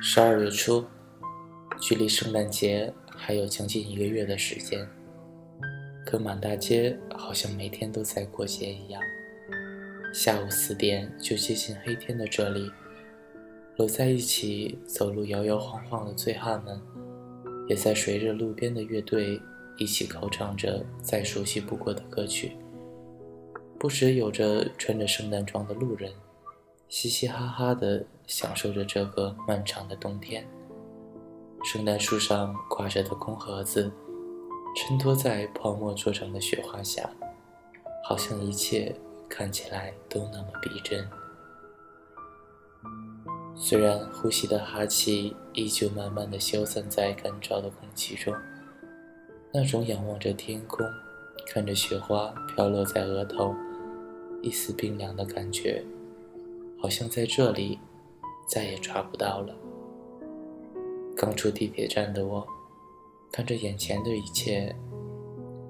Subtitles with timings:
[0.00, 0.84] 十二月初，
[1.80, 4.88] 距离圣诞节还有将近一个月的时间，
[6.06, 9.02] 可满大街好像每天都在过节一样。
[10.12, 12.70] 下午四点就接近黑天的这里，
[13.76, 16.80] 搂在一起走路摇摇晃晃的醉汉们，
[17.68, 19.40] 也在随着路边的乐队
[19.76, 22.56] 一起口唱着再熟悉不过的歌曲。
[23.78, 26.12] 不时有着穿着圣诞装的路人。
[26.88, 30.42] 嘻嘻哈哈地享受着这个漫长的冬天。
[31.62, 33.92] 圣诞树上挂着的空盒子，
[34.74, 37.10] 衬托在泡沫做成的雪花下，
[38.02, 38.94] 好像一切
[39.28, 41.08] 看起来都那么逼真。
[43.54, 48.32] 虽然呼吸的哈气依旧慢慢的消散在干燥的空气中，
[49.52, 50.86] 那种仰望着天空，
[51.48, 53.54] 看着雪花飘落在额头，
[54.42, 55.84] 一丝冰凉的感觉。
[56.80, 57.80] 好像在这里
[58.48, 59.52] 再也抓不到了。
[61.16, 62.46] 刚出地铁站的我，
[63.32, 64.76] 看着眼前的一切，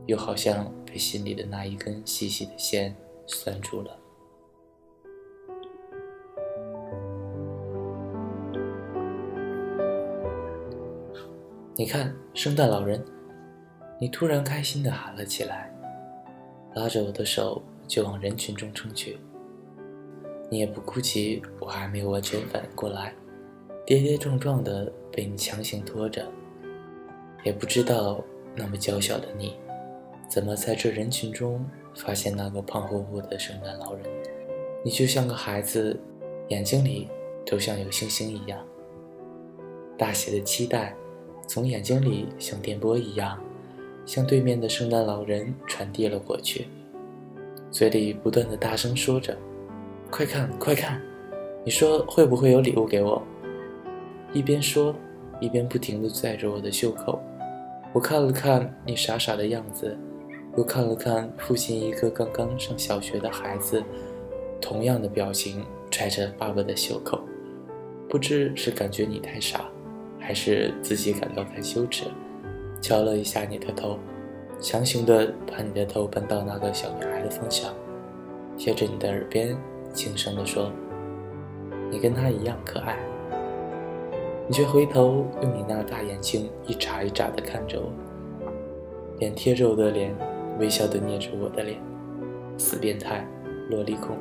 [0.04, 2.94] 又好像被心里的那一根细细的线
[3.28, 3.96] 拴住了。
[11.76, 13.04] 你看，圣诞老人！
[14.00, 15.72] 你突然开心地喊了起来，
[16.74, 19.18] 拉着我的手就往人群中冲去。
[20.50, 23.14] 你也不顾及我还没有完全反应过来，
[23.86, 26.26] 跌跌撞撞的被你强行拖着，
[27.44, 28.24] 也不知道
[28.56, 29.54] 那么娇小的你，
[30.28, 31.64] 怎么在这人群中
[31.98, 34.04] 发现那个胖乎乎的圣诞老人？
[34.84, 35.98] 你就像个孩子，
[36.48, 37.08] 眼睛里
[37.44, 38.58] 都像有星星一样，
[39.98, 40.94] 大写的期待
[41.46, 43.38] 从眼睛里像电波一样，
[44.06, 46.68] 向对面的圣诞老人传递了过去，
[47.70, 49.36] 嘴里不断的大声说着。
[50.10, 51.02] 快看，快看！
[51.64, 53.22] 你说会不会有礼物给我？
[54.32, 54.94] 一边说，
[55.40, 57.20] 一边不停地拽着我的袖口。
[57.92, 59.98] 我看了看你傻傻的样子，
[60.58, 63.80] 又看了看父亲一个刚刚上小学的孩子，
[64.60, 67.20] 同样的表情，拽着爸爸的袖口。
[68.08, 69.66] 不知是感觉你太傻，
[70.18, 72.06] 还是自己感到太羞耻，
[72.80, 74.00] 敲了一下你的头，
[74.60, 77.72] 强行的把你的头搬到那个小女孩的方向，
[78.56, 79.56] 贴着你的耳边。
[79.94, 80.72] 轻声的说
[81.88, 82.98] ：“你跟他一样可爱。”
[84.48, 87.92] 你却回头用你那大眼睛一眨一眨的看着我，
[89.18, 90.14] 脸贴着我的脸，
[90.58, 91.80] 微笑地捏着我的脸，
[92.56, 93.26] 死变态，
[93.70, 94.16] 萝莉控。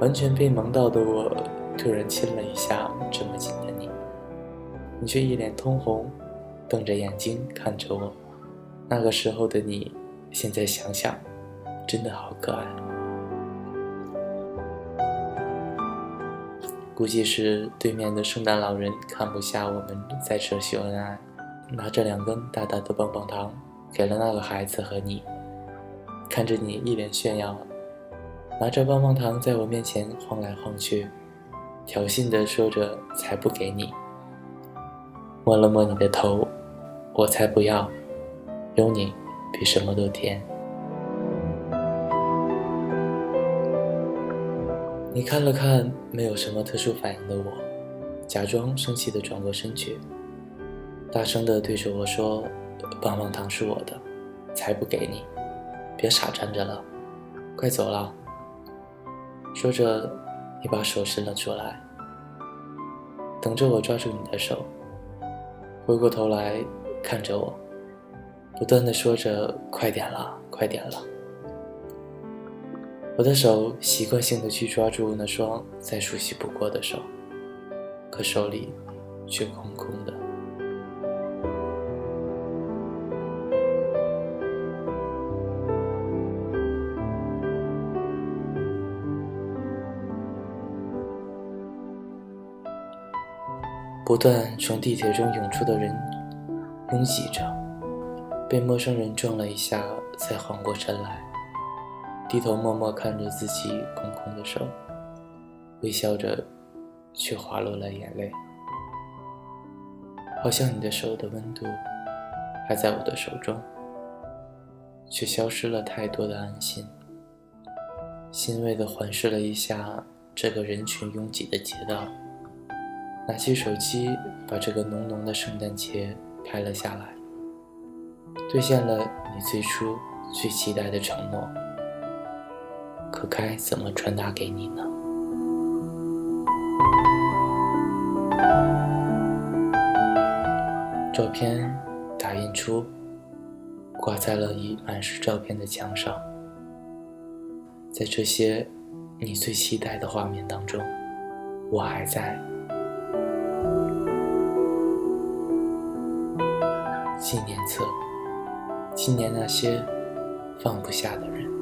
[0.00, 1.30] 完全被萌到的我，
[1.78, 3.88] 突然亲了一下这么近的你，
[5.00, 6.10] 你却一脸通红，
[6.68, 8.12] 瞪着眼睛看着我。
[8.88, 9.92] 那个时候的你，
[10.32, 11.14] 现在想想，
[11.86, 12.66] 真的好可爱。
[16.94, 21.18] 估计是对面的圣诞老人看不下我们在这秀恩爱，
[21.70, 23.52] 拿着两根大大的棒棒糖
[23.94, 25.22] 给了那个孩子和你。
[26.28, 27.56] 看着你一脸炫耀，
[28.60, 31.06] 拿着棒棒糖在我面前晃来晃去，
[31.86, 33.92] 挑衅的说着：“才不给你！”
[35.44, 36.46] 摸了摸你的头，
[37.12, 37.88] 我才不要，
[38.74, 39.12] 有你
[39.52, 40.42] 比什么都甜。
[45.12, 47.44] 你看了看没有什么特殊反应的我，
[48.26, 49.96] 假装生气的转过身去，
[51.12, 52.42] 大声的对着我说
[53.00, 53.98] ：“棒棒糖是我的，
[54.54, 55.24] 才不给你！
[55.96, 56.82] 别傻站着了，
[57.56, 58.12] 快走了。”
[59.54, 60.10] 说着，
[60.62, 61.80] 你把手伸了出来，
[63.40, 64.64] 等着我抓住你的手，
[65.86, 66.56] 回过头来
[67.02, 67.54] 看着我，
[68.58, 71.02] 不断的说着：“快点了，快点了。”
[73.16, 76.98] 我的手习惯性的去抓住那双再熟悉不过的手，
[78.10, 78.72] 可手里
[79.28, 80.12] 却空空的。
[94.06, 95.90] 不断从地铁中涌出的人
[96.92, 97.42] 拥挤着，
[98.50, 99.82] 被陌生人撞了一下，
[100.18, 101.24] 才缓过神来。
[102.28, 104.60] 低头默默看着自己空空的手，
[105.80, 106.44] 微笑着，
[107.14, 108.30] 却滑落了眼泪。
[110.42, 111.64] 好像你的手的温度
[112.68, 113.58] 还在我的手中，
[115.08, 116.86] 却消失了太多的安心。
[118.30, 120.04] 欣慰地环视了一下
[120.34, 122.06] 这个人群拥挤的街道，
[123.26, 124.10] 拿起手机
[124.46, 127.08] 把这个浓浓的圣诞节拍了下来，
[128.52, 129.96] 兑现了你最初
[130.32, 131.48] 最期待的承诺。
[133.10, 134.84] 可该怎么传达给你呢？
[141.14, 141.74] 照片
[142.18, 142.84] 打印出，
[143.98, 146.14] 挂在了已满是照片的墙上。
[147.90, 148.68] 在这些
[149.18, 150.78] 你最期待的画面当中，
[151.70, 152.38] 我还在。
[157.24, 157.82] 纪念册，
[158.94, 159.82] 纪念那些
[160.60, 161.53] 放不下的人。